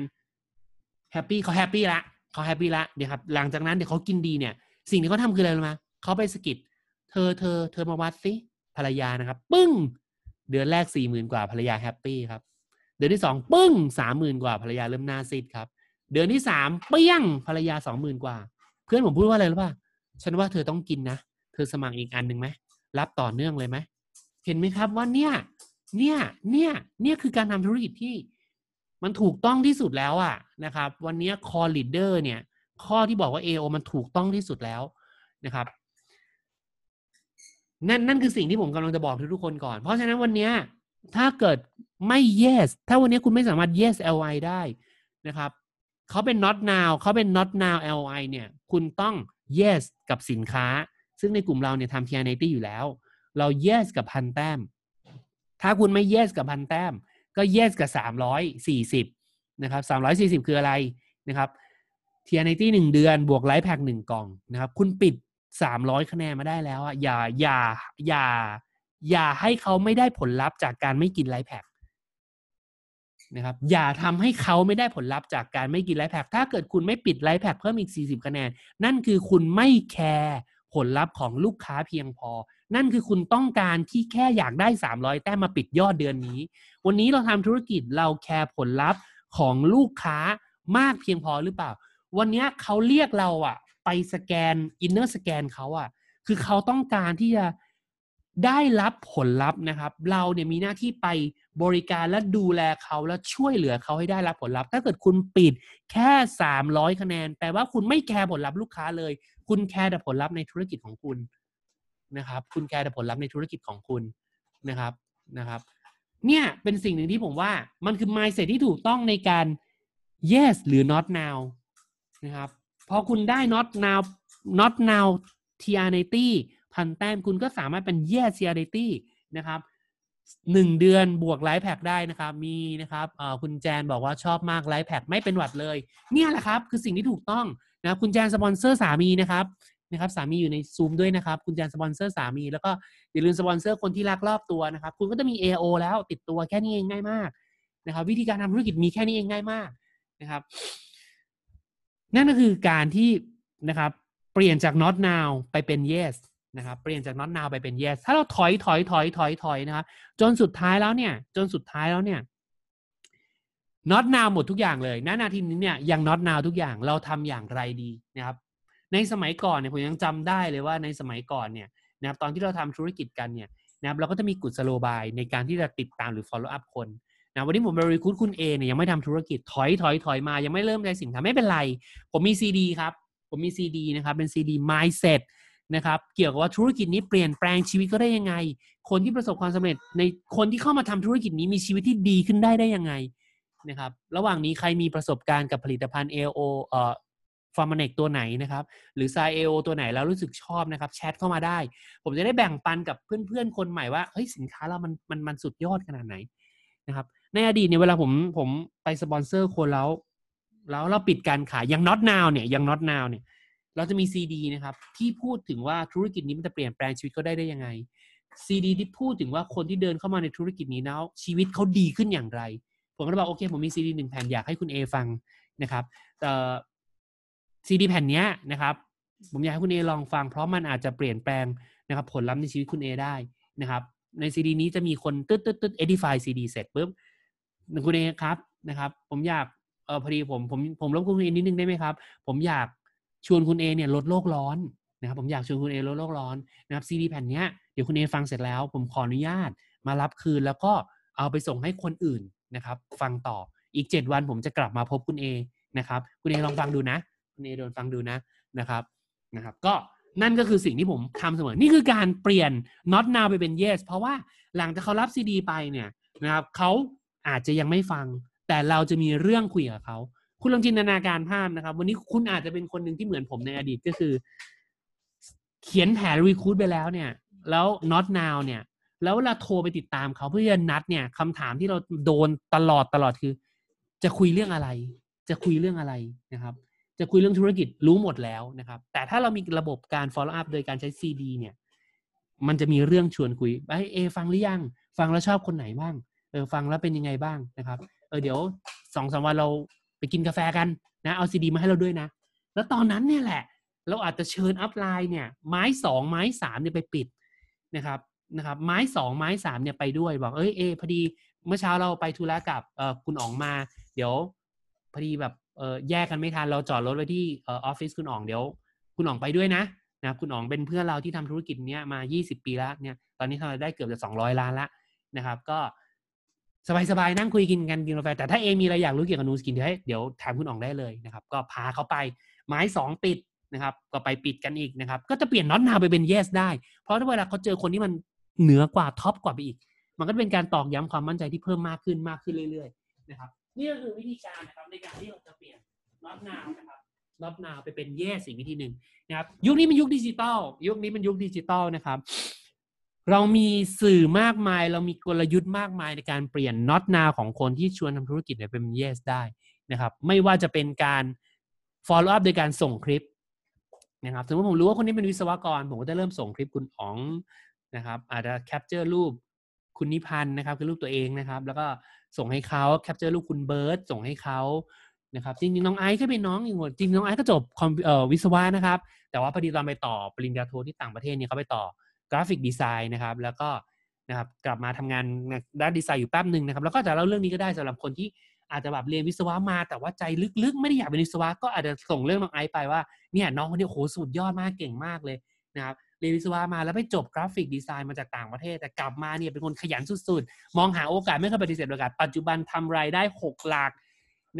[1.12, 2.00] happy เขา happy ละ
[2.32, 4.54] เขา happy ละเดี๋ยวครับหลังจากนั้นเดี๋ยวเขากินดีเนี่ย
[4.90, 6.56] สิ่งที่เขาทำคืออะไรรู้ไหมเขาไปสะกิด
[7.10, 8.32] เธอเธอเธอมาวัดสิ
[8.76, 9.70] ภรรยานะครับ ปึ้ง
[10.50, 12.42] เดือนแรกสี่หมื่นกว่าภรรยา happy ครับ
[12.98, 15.66] เดือนที่สองปึ้งสามหมื่นกว่าภรรยาเริ่มหน้าซีดครับ
[16.12, 18.36] เดือนที่สามเปี้ยงภรรยาสองหมื่นกว่า
[18.86, 19.72] เพื่อนผมพูดว่าอะไรรู้ป่ะ
[20.22, 21.18] ฉันว่าเธอต้องกินนะ
[21.54, 22.48] เธอสมัครอีกอันหนึ่งไหม
[22.98, 23.76] รับต่อเนื่องเลยไหม
[24.46, 25.32] เห็นไหมครับว่าเนี่ย
[25.98, 26.18] เนี่ย
[26.52, 28.14] เนี่ย เนี่ยคือการทำธุรกิจที่
[29.02, 32.40] มันถูกต้องที่สุดแล้วอะนะครับ วันนี้ core leader เนี่ย
[32.84, 34.82] ข้อที่บอกว่า AO มันถูกต้องที่สุดแล้ว
[35.44, 35.66] นะครับ
[37.88, 40.50] นั่นนั่นคือสิ่งที่ผมกำลังจะบอกทุกคนก่อน เพราะฉะนั้นวันนี้
[41.16, 41.58] ถ้าเกิด
[42.08, 44.62] ไม่ yes ถ้าวันนี้คุณไม่สามารถ yes ly ได้
[45.28, 45.50] นะครับ
[46.10, 47.78] เขาเป็น not now เขาเป็น not now
[48.08, 49.14] ly เนี่ย คุณต้อง
[49.60, 50.66] yes กับสินค้า
[51.20, 52.84] ซึ่งในกลุ่มเราเนี่ยทำ t n อยู่แล้ว
[53.38, 54.58] เรา yes กับพันแต้ม
[55.62, 56.94] ถ้าคุณไม่ yes กับพันแต้ม
[57.36, 59.06] ก็ yes กับสามร้อยสี่สิบ
[59.62, 60.72] นะครับสามร้อยสี่สิบคืออะไร
[61.28, 61.48] นะครับ
[62.26, 65.14] t n หนึ่งเดือนบวกไลฟ์แพ็กหนึ่งกล่องนะครับคุณปิด
[65.62, 67.58] สามร้อยคะแนนมาได้แล้วอะอย่าอย่า
[68.06, 68.26] อย่า
[69.10, 71.64] อย่าให้เขาไม่ได้ผลลัพธ์จากการไม่กินไลฟ์แพ็ก
[73.36, 78.48] นะครับอย่าทำให้เขาไม่ได้ผลลัพธ์จากการไม่กิน LifePak ถ้าเกิดคุณไม่ปิด LifePak เพิ่มอีก 40 คะแนน
[78.84, 80.38] นั่นคือคุณไม่แคร์
[80.74, 82.30] ผลลัพธ์ของลูกค้าเพียงพอ
[82.74, 86.40] นั่นคือคุณต้องการที่แค่อยากได้ 300 แต้มมาปิดยอดเดือนนี้
[86.86, 89.00] วันนี้เราทำธุรกิจเราแคร์ผลลัพธ์
[89.38, 90.18] ของลูกค้า
[90.76, 91.70] มากเพียงพอหรือเปล่า
[92.18, 95.88] วันนี้เขาเรียกเราอะไปสแกน inner scan เขาอะ
[96.26, 97.46] คือเขาต้องการที่จะ
[98.46, 101.06] ได้รับผลลัพธ์นะครับ เราเนี่ยมีหน้าที่ไป
[101.62, 105.52] บริการและดูแลเขาและช่วยเหลือเขาให้ได้รับผลลัพธ์ ถ้าเกิดคุณปิด
[105.92, 106.10] แค่
[106.40, 109.12] สามร้อยคะแนน แปลว่าคุณไม่แคร์ผลลัพธ์ลูกค้าเลย
[109.50, 111.18] คุณแคร์แต่ผลลัพธ์ในธุรกิจของคุณ
[112.18, 114.02] นะครับ คุณแคร์แต่ผลลัพธ์ในธุรกิจของคุณ
[114.68, 114.92] นะครับ
[115.38, 115.60] นะครับ
[116.26, 117.52] เนี่ยเป็นสิ่งหนึ่งที่ผมว่า
[117.86, 119.46] มันคือ mindset ที่ถูกต้องในการ
[120.32, 121.38] yes หรือ not now
[122.24, 122.48] นะครับ
[122.88, 124.00] พอคุณได้ not now
[124.60, 125.06] not now
[125.62, 126.16] TRNT
[126.74, 128.78] พันแต้มคุณก็สามารถเป็น yes TR90
[129.36, 129.60] นะครับ
[130.52, 133.06] หนึ่งเดือนบวก LifePak ได้นะครับ มีนะครับ
[133.42, 135.76] คุณแจนบอกว่าชอบมาก LifePak ไม่เป็นหวัดเลย
[136.12, 137.46] เนี่ยแหละครับ คือสิ่งที่ถูกต้อง
[137.82, 139.44] นะค,คุณแจนสปอนเซอร์สามีนะครับ
[139.92, 142.70] นะครับสามีอยู่ในซูมด้วยนะครับ คุณแจนสปอนเซอร์สามี แล้วก็
[143.12, 147.28] อย่าลืมสปอนเซอร์คนที่รักรอบตัวนะครับ คุณก็จะมี AO แล้วติดตัวแค่นี้เองง่ายมาก
[147.86, 149.68] นะครับ วิธีการทำธุรกิจมีแค่นี้เองง่ายมาก
[150.20, 150.42] นะครับ
[152.14, 153.10] นั่นก็คือการที่
[153.68, 153.90] นะครับ
[154.34, 156.14] เปลี่ยนจาก not now ไปเป็น yes
[156.56, 159.84] นะครับเปลี่ยนจาก not now ไปเป็น yes ถ้าเราถอยถอยถอยถอยถอยนะครับ
[160.20, 162.20] จนสุดท้ายแล้วเนี่ย จนสุดท้ายแล้วเนี่ย
[163.92, 168.36] not now หมดทุกอย่างเลยณนาทีนี้เนี่ยยัง not now ทุกอย่างเราทำอย่างไรดีนะครับ
[168.92, 171.68] ในสมัยก่อนเนี่ยผมยังจำได้เลยว่าในสมัยก่อนเนี่ย
[172.00, 173.48] นะครับตอนที่เราทำธุรกิจกันเนี่ย
[173.80, 176.88] นะครับเราก็จะมีกุศโลบายในการที่จะติดตามหรือ follow up คน
[177.34, 181.58] นะวันนี้ผมไป recruit คุณเอเนี่ยยังไม่ทำธุรกิจถอยถอยถอยมายังไม่เริ่มใช้สินค้าไม่เป็นไร
[182.12, 182.92] ผมมีซีดีครับ
[183.30, 185.20] ผมมีซีดีนะครับเป็นซีดี mindset
[185.74, 188.34] นะครับเกี่ยวกับว่าธุรกิจนี้เปลี่ยนแปลงชีวิตก็ได้ยังไง
[188.90, 190.02] คนที่ประสบความสำเร็จใน
[190.36, 192.92] คนที่เข้ามาทำธุรกิจนี้มีชีวิตที่ดีขึ้นได้ได้ยังไง
[193.68, 196.92] นะครับระหว่างนี้ใครมีประสบการณ์กับผลิตภัณฑ์ AO เอ่อ
[197.56, 198.64] Pharmanex ตัวไหนนะครับ
[198.96, 201.58] หรือ s i เอตัวไหนแล้วรู้สึกชอบนะครับ แชทเข้ามาได้
[202.04, 206.14] ผมจะได้แบ่งปันกับเพื่อนๆ คนใหม่ว่าเฮ้ยสินค้าเรามันมันมันสุดยอดขนาดไหน
[206.88, 208.48] นะครับ ในอดีตเนี่ยเวลาผมผม
[208.84, 209.88] ไปสปอนเซอร์คนแล้ว
[210.70, 213.22] แล้วเราปิดการขายยัง not now เนี่ยยัง not now เนี่ย
[213.76, 217.68] เราจะมีซีดีนะครับ ที่พูดถึงว่าธุรกิจนี้มันจะเปลี่ยนแปลงชีวิตเขาได้ได้ยังไง
[218.46, 222.42] ซีดีที่พูดถึงว่าคนที่เดินเข้ามาในธุรกิจนี้แล้วชีวิตเขาดีขึ้นอย่างไร
[222.96, 225.06] ผมก็บอกโอเค ผมมีซีดีหนึ่งแผ่นอยากให้คุณเอฟัง
[225.62, 225.84] นะครับ
[226.20, 226.30] แต่
[227.66, 228.74] ซีดีแผ่นนี้นะครับ
[229.32, 231.46] ผมอยากให้คุณเอลองฟัง เพราะมันอาจจะเปลี่ยนแปลง
[231.88, 233.14] นะครับ ผลลัพธ์ในชีวิตคุณเอได้
[233.60, 233.82] นะครับ
[234.20, 236.88] ในซีดีนี้จะมีคนตึ๊ดตึ๊ดตึ๊ด edify ซีดีเสร็จปุ๊บ
[237.86, 238.36] คุณเอครับ
[238.68, 239.46] นะครับ ผมอยาก
[239.86, 241.94] เออพอดีผมผมผมรบกวนคุณเอนิดนึงได้ไหมครับ
[242.26, 242.66] ผมอยาก
[243.26, 244.58] ชวนคุณเอเนี่ยลดโลกร้อน
[245.00, 246.36] นะครับผมอยากชวนคุณเอลดโลกร้อน
[246.68, 249.50] นะครับซีดีแผ่นนี้เดี๋ยวคุณเอฟังเสร็จแล้ว ผมขออนุญาต
[249.86, 250.72] มารับคืน แล้วก็
[251.18, 252.22] เอาไปส่งให้คนอื่น
[252.54, 253.38] นะครับ ฟังต่อ
[253.76, 255.26] อีก 7 วันผมจะกลับมาพบคุณเอ
[255.78, 256.98] นะครับคุณเอลองฟังดูนะ
[257.34, 258.16] คุณเอโดนฟังดูนะ
[258.58, 258.82] นะครับ
[259.36, 259.74] นะครับ ก็
[260.22, 262.52] นั่นก็คือสิ่งที่ผมทำเสมอ นี่คือการเปลี่ยน
[262.92, 264.14] not now ไปเป็น yes เพราะว่า
[264.56, 265.88] หลังจากเขารับซีดีไปเนี่ย
[266.22, 266.70] นะครับเขา
[267.28, 268.06] อาจจะยังไม่ฟัง
[268.48, 269.98] แต่เราจะมีเรื่องคุยกับเขา
[270.40, 274.12] คุณลองจินตนาการภาพนะครับ วันนี้คุณอาจจะเป็นคนหนึ่งที่เหมือนผมในอดีตก็คือ
[275.64, 277.10] เขียนแผนรีคูดไปแล้วเนี่ย
[277.50, 278.62] แล้ว not now เนี่ย
[279.04, 283.32] แล้วเราโทรไปติดตามเขาเพื่อจะนัดเนี่ยคำถามที่เราโดนตลอดตลอดคือ
[284.04, 284.68] จะคุยเรื่องอะไร
[285.28, 285.94] จะคุยเรื่องอะไร
[286.32, 286.54] นะครับ
[286.98, 291.54] จะคุยเรื่องธุรกิจรู้หมดแล้วนะครับ แต่ถ้าเรามีระบบการ follow up โดยการใช้ CD เนี่ย
[292.46, 294.60] มันจะมีเรื่องชวนคุยไอเอ ฟังหรือยัง
[294.98, 295.94] ฟังแล้วชอบคนไหนบ้าง
[296.30, 298.38] เออฟังแล้วเป็นยังไงบ้างนะครับ เออเดี๋ยว
[298.94, 299.48] สองสามวันเรา
[300.00, 300.68] ไปกินกาแฟกัน
[301.06, 302.08] นะเอาซีดีมาให้เราด้วยนะ
[302.54, 303.42] แล้วตอนนั้นเนี่ยแหละ
[303.88, 307.06] เราอาจจะเชิญอัพไลน์เนี่ยไม้สองไม้สามเนี่ยไปปิด
[307.76, 308.00] นะครับ
[308.36, 311.00] นะครับไม้สองไม้สามเนี่ยไปด้วยบอกเอ้ยเอพอดี
[311.46, 313.52] เมื่อเช้าเราไปธุระกับเออคุณอ๋องมา
[313.94, 314.12] เดี๋ยว
[314.92, 318.42] พอดีแบบเออแยกกันไม่ทันเราจอดรถไว้ที่เออฟฟิศคุณอ๋องเดี๋ยว
[318.96, 319.62] คุณอ๋องไปด้วยนะ
[320.04, 324.66] นะคุณอ๋องเป็นเพื่อนเราที่ทำธุรกิจเนี้ยมา 20 ปีแล้วเนี่ยตอนนี้ทำได้เกือบจะ200 ล้านละ
[325.16, 325.58] นะครับ ก็
[326.90, 331.96] สบายๆนั่งคุยกินกันกินกาแฟแต่ถ้าเองมีอะไรอยากรู้เกี่ยวกับนูสกินเดี๋ยวให้เดี๋ยวถามคุณอ๋องได้เลยนะครับ ก็พาเขาไป
[332.48, 333.18] ไม้สองปิด
[333.52, 336.50] นะครับ ก็ไปปิดกันอีกนะครับ ก็จะเปลี่ยนน็อตนาไปเป็น yes ได้
[336.82, 337.92] เพราะถ้าเวลาเขาเจอคนที่มัน
[338.42, 339.56] เหนือกว่าท็อปกว่าไปอีก
[339.98, 345.58] มันก็เป็นการตอกย้ำความมั่นใจที่เพิ่มมากขึ้นมากขึ้นเรื่อยๆนะครับนี่ก็คือวิธีการนะครับในการที่เราจะเปลี่ยน
[346.06, 346.78] not now นะครับ
[347.22, 348.72] not now ไปเป็น yes อีกวิธีหนึ่ง
[349.08, 351.98] นะครับ ยุคนี้เป็นยุคดิจิตอลยุคนี้เป็นยุคดิจิตอลนะครับ
[353.10, 353.48] เรามี
[353.80, 359.22] สื่อมากมาย เรามีกลยุทธ์มากมายในการเปลี่ยน not now ของคนที่ชวนทำธุรกิจเนี่ยเป็น yes ได้
[359.70, 361.04] นะครับไม่ว่าจะเป็นการ
[361.86, 363.02] follow up โดยการส่งคลิป
[364.04, 366.98] นะครับสมมติผมรู้ว่าคนนี้เป็นวิศวกร ผมก็จะเริ่มส่งคลิปคุณอ๋อง
[367.76, 369.12] นะครับ อาจจะ capture รูป
[369.78, 371.66] คุณนิพันธ์นะครับคือรูปตัวเองนะครับ แล้วก็
[372.18, 374.40] ส่งให้เขา capture รูปคุณเบิร์ตส่งให้เขา
[375.16, 377.70] นะครับจริงๆน้องไอซ์ก็เป็นน้องอีกหมดจริงน้องไอซ์ก็จบคอม
[378.12, 378.78] วิศวะนะครับ
[379.10, 381.62] แต่ว่าพอดีตอนไปต่อปริญญาโทที่ต่างประเทศเนี่ยเขาไปต่อ
[382.10, 383.48] กราฟิกดีไซน์นะครับ แล้วก็
[384.08, 385.04] นะครับกลับมาทำงาน
[385.60, 388.08] ด้านดีไซน์อยู่แป๊บหนึ่งนะครับ แล้วก็จะเล่าเรื่องนี้ก็ได้สำหรับคนที่
[388.52, 390.04] อาจจะแบบเรียนวิศวะมา แต่ว่าใจ
[390.42, 392.80] ลึกๆ ไม่ได้อยากเป็นวิศวะก็อาจจะส่งเรื่องน้องไอซ์ไปว่า
[393.14, 395.16] เนี่ยน้องคนนี้โหสุดยอดมากเก่งมากเลย
[395.56, 403.72] นะครับเรียนวิศวะมาแล้วไปจบกราฟิกดีไซน์มาจากต่างประเทศ แต่กลับมาเนี่ยเป็นคนขยันสุดๆ มองหาโอกาสไม่เคยปฏิเสธโอกาส ปัจจุบันทำรายได้หกหลัก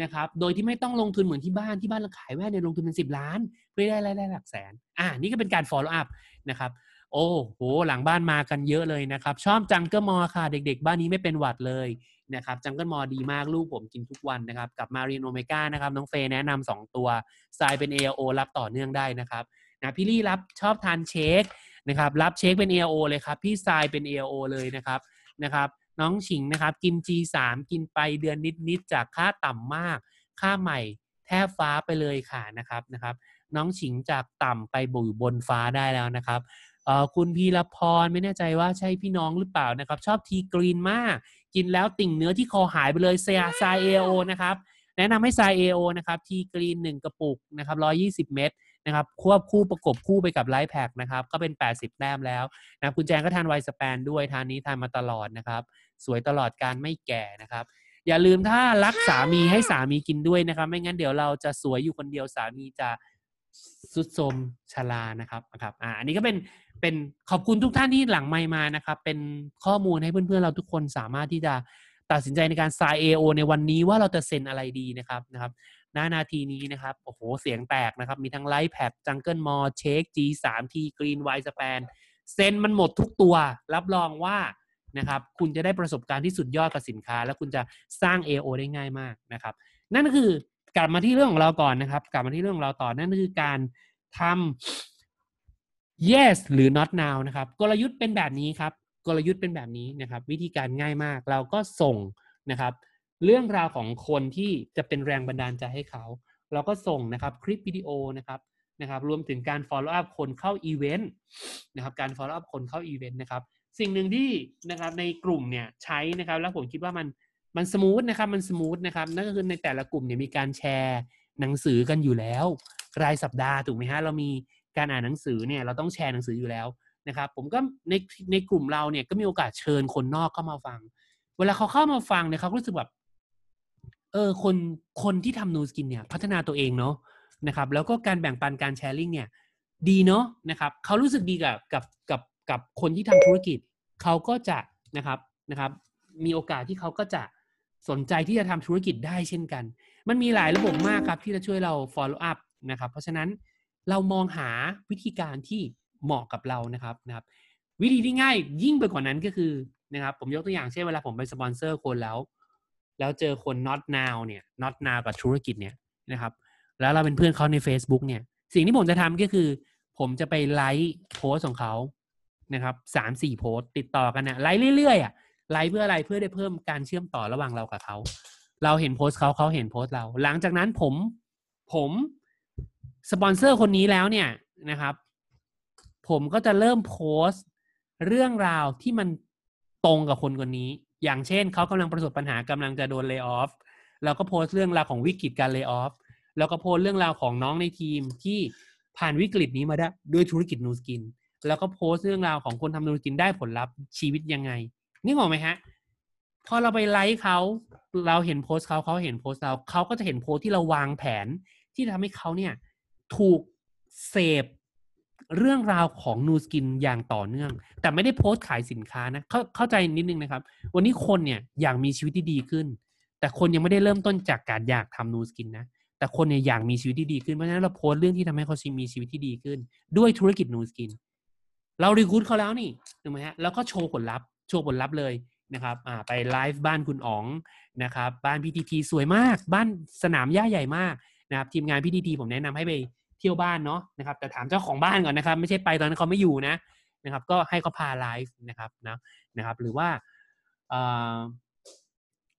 [0.01, 3.39] นะครับ โดยที่ไม่ต้องลงทุนเหมือนที่บ้านที่บ้านเราขายแว่นเนี่ยลงทุนเป็นสิบล้าน
[3.71, 6.07] เพื่อได้รายได้หลักแสน อ่านี่ก็เป็นการ follow up
[6.49, 6.71] นะครับ
[7.13, 11.89] โอ้โหหลังบ้านมากันเยอะเลยนะครับ ชอบจังเกิลมอค่ะ เด็ก ๆ บ้านนี้ไม่เป็นหวัดเลย
[12.35, 17.07] นะครับ Jungamals ดีมากลูกผมกินทุกวันนะครับ กับ Marine Omega นะครับน้องเฟยแนะนำสองตัว
[17.59, 19.43] ทรายเป็น AO รับต่อเนื่องได้นะครับ
[19.81, 21.43] นะพี่ลี่รับชอบทาน shake
[21.89, 24.99] นะครับรับ shake เป็น AO เลยครับ พี่ทรายเป็น AO เลยนะครับ
[25.43, 25.69] นะครับ
[25.99, 27.37] น้องฉิงนะครับกิน G3
[27.71, 28.37] กินไปเดือน
[28.69, 29.97] นิดๆจากค่าต่ำมาก
[30.41, 30.79] ค่าใหม่
[31.27, 33.15] แทบฟ้าไปเลยค่ะนะครับนะครับ
[33.55, 36.41] น้องฉิงจากต่ำไปบุยบนฟ้าได้แล้วนะครับ
[37.15, 41.15] คุณพีรพรไม่แน่ใจว่าใช่พี่น้องหรือเปล่านะครับ ชอบทีกรีนมาก
[41.55, 44.55] กินแล้วติ่งเนื้อที่คอหายไปเลยเซียซายเอโอนะครับ
[44.97, 48.51] แนะนำให้ซายเอโอนะครับ ทีกรีนหนึ่งกระปุกนะครับร้อยี่สิบเม็ด
[48.85, 52.43] นะครับควบคู่ประกบคู่ไปกับไลฟ์แพคนะครับก็เป็น 80 แต้มแล้ว
[52.79, 55.61] นะคุณแจงก็ทานไวสแปนด้วยทานนี้ทานมาตลอดนะครับ
[56.05, 57.65] สวยตลอดการไม่แก่นะครับ
[58.07, 62.89] อย่าลืมถ้ารักสามีให้สามีกินด้วยนะครับ ไม่งั้นเดี๋ยวเราจะสวยอยู่คนเดียวสามีจะ
[63.93, 64.35] สุดโทม
[64.73, 66.35] ชรานะครับนะครับอ่าอันนี้ก็เป็น
[66.81, 66.95] เป็น
[67.29, 69.19] ขอบคุณทุกท่านที่หลังไมมานะครับ เป็น
[69.65, 71.53] ข้อมูลให้เพื่อนๆเราทุกคนสามารถที่จะ
[72.11, 75.51] ตัดสินใจในการ sign AO ในวันนี้ว่าเราจะเซ็นอะไรดีนะครับนะครับ
[75.97, 81.81] ณนาทีนี้นะครับ โอ้โห เสียงแตกนะครับ มีทั้งไลฟ์แพดจังเกิลมอเช็ค G3T Green Y Span
[82.33, 83.35] เซ็นมันหมดทุกตัว
[83.73, 84.37] รับรองว่า
[84.97, 87.61] นะครับคุณจะได้ประสบการณ์ที่สุดยอดกับสินค้า แล้วคุณจะ
[88.01, 89.53] สร้าง AO ได้ง่ายมากนะครับ
[89.93, 90.31] นั่นก็คือ
[90.77, 93.59] กลับมาที่เรื่องของเราก่อนนะครับ กลับมาที่เรื่องของเราต่อนั่นคือการ
[94.19, 98.73] ทำ yes หรือ not now นะครับ กลยุทธ์เป็นแบบนี้ครับ
[99.07, 101.97] กลยุทธ์เป็นแบบนี้นะครับ วิธีการง่ายมากเราก็ส่ง
[102.51, 102.73] นะครับ
[103.25, 106.03] เรื่องราวของคนที่จะเป็นแรงบันดาลใจให้เขา
[106.53, 108.39] เราก็ส่งนะครับคลิปวิดีโอนะครับ
[108.81, 111.09] นะครับรวมถึงการ follow up คนเข้าอีเวนต์
[111.75, 113.43] นะครับการ follow up คนเข้าอีเวนต์นะครับ
[113.79, 114.29] สิ่งหนึ่งที่
[114.71, 117.07] นะครับในกลุ่มเนี่ยใช้นะครับ แล้วผมคิดว่ามัน
[117.57, 120.99] มัน smooth นะครับมัน smooth นะครับนั่นก็คือในแต่ละกลุ่มเนี่ยมีการแชร์
[121.39, 122.45] หนังสือกันอยู่แล้ว
[123.03, 124.29] รายสัปดาห์ถูกไหมฮะเรามี
[124.77, 126.67] การอ่านหนังสือเนี่ยเราต้องแชร์หนังสืออยู่แล้ว
[127.07, 127.59] นะครับ ผมก็
[127.89, 127.93] ใน
[128.31, 130.79] ในกลุ่มเราเนี่ยก็มีโอกาสเชิญคนนอกเข้ามาฟัง
[131.37, 132.89] เวลาเขาเข้ามาฟังเนี่ยเขารู้สึกแบบ
[134.13, 134.55] เออคน
[135.03, 136.95] คนที่ทำ Nu Skin เนี่ยพัฒนาตัวเองเนาะ
[137.47, 139.27] นะครับ แล้วก็การแบ่งปันการ sharing เนี่ย
[139.89, 143.59] ดีเนาะนะครับเขารู้สึกดีกับกับกับกับคนที่ทำธุรกิจ
[144.01, 144.59] เขาก็จะ
[144.97, 145.19] นะครับ
[145.51, 145.71] นะครับ
[146.25, 147.21] มีโอกาสที่เขาก็จะ
[147.89, 149.63] สนใจที่จะทำธุรกิจได้เช่นกัน
[150.09, 152.37] มันมีหลายระบบมากครับที่จะช่วยเรา follow up
[152.71, 153.29] นะครับ เพราะฉะนั้น
[153.89, 154.49] เรามองหา
[154.89, 155.61] วิธีการที่
[156.03, 157.25] เหมาะกับเรานะครับนะครับ
[157.81, 159.51] วิธีที่ง่ายยิ่งไปกว่านั้นก็คือ
[159.93, 162.17] นะครับ ผมยกตัวอย่างเช่นเวลาผมไปสปอนเซอร์คนแล้ว
[162.99, 165.75] แล้วเจอคน not now เนี่ย not now กับธุรกิจเนี่ย
[166.11, 166.31] นะครับ
[166.81, 168.21] แล้วเราเป็นเพื่อนเขาใน Facebook เนี่ย
[168.53, 169.47] สิ่งที่ผมจะทำก็คือ
[169.99, 171.73] ผมจะไปไลค์โพสของเขา
[172.53, 175.13] นะครับสามสี่โพสติดต่อกันนะไลค์เรื่อยๆอะ
[175.51, 177.97] ไลค์เพื่ออะไรเพื่อได้เพิ่มการเชื่อมต่อระหว่างเรากับเขา
[178.63, 180.93] เราเห็นโพสเขาเขาเห็นโพสเรา หลังจากนั้นผม
[181.73, 181.91] ผม
[183.11, 184.27] สปอนเซอร์คนนี้แล้วเนี่ย
[184.69, 184.93] นะครับ
[186.09, 186.97] ผมก็จะเริ่มโพ
[187.29, 187.45] สต์
[188.07, 189.07] เรื่องราวที่มัน
[189.85, 190.69] ตรงกับคนคนนี้
[191.03, 193.49] อย่างเช่นเขากำลังประสบปัญหากำลังจะโดน lay off
[194.03, 195.91] เราก็โพสต์เรื่องราวของวิกฤตการ lay off
[196.37, 198.39] แล้วก็โพสต์เรื่องราวของน้องในทีมที่
[198.97, 201.01] ผ่านวิกฤตนี้มาได้ด้วยธุรกิจ Nu Skin
[201.47, 204.51] แล้วก็โพสต์เรื่องราวของคนทำ Nu Skin ได้ผลลัพธ์ชีวิตยังไง
[205.05, 205.55] นี่งงไหมฮะ
[206.47, 207.37] พอเราไปไลค์เขา
[208.07, 211.27] เราเห็นโพสต์เขาเขาเห็นโพสต์เราเขาก็จะเห็นโพสต์ที่เราวางแผน
[211.75, 212.53] ที่ทำให้เขาเนี่ย
[213.17, 213.39] ถูก
[214.09, 214.45] เสพ
[215.37, 220.41] เรื่องราวของ Nu Skin อย่างต่อเนื่อง แต่ไม่ได้โพสต์ขายสินค้านะเข้าเข้าใจนิดนึงนะครับ
[220.75, 222.65] วันนี้คนเนี่ยอยากมีชีวิตที่ดีขึ้น
[223.19, 225.65] แต่คนยังไม่ได้เริ่มต้นจากการอยากทำ Nu Skin นะ
[225.97, 229.57] แต่คนเนี่ยอยากมีชีวิตที่ดีขึ้นเพราะฉะนั้นเราโพสต์เรื่องที่ทำให้เขามีชีวิตที่ดีขึ้น
[229.97, 230.91] ด้วยธุรกิจ Nu Skin
[231.81, 232.69] เรา recruit เขาแล้วนี่
[233.01, 235.13] ถูกไหมฮะแล้วก็โชว์ผลลัพธ์ โชว์ผลลัพธ์เลย
[235.53, 237.25] นะครับอ่าไปไลฟ์บ้านคุณอ๋อง
[237.83, 239.67] นะครับบ้านพีทีทีสวยมาก บ้าน
[240.03, 240.93] สนามหญ้าใหญ่มาก
[241.29, 242.73] นะครับทีมงานพีทีทีผมแนะนำให้ไป
[243.19, 246.55] เที่ยวบ้านเนาะนะครับแต่ถามเจ้าของบ้านก่อนนะครับ ไม่ใช่ไปตอนนั้นเขาไม่อยู่นะ
[247.05, 248.97] นะครับ ก็ให้เขาพาไลฟ์นะครับนะ
[249.37, 249.87] นะครับ หรือว่า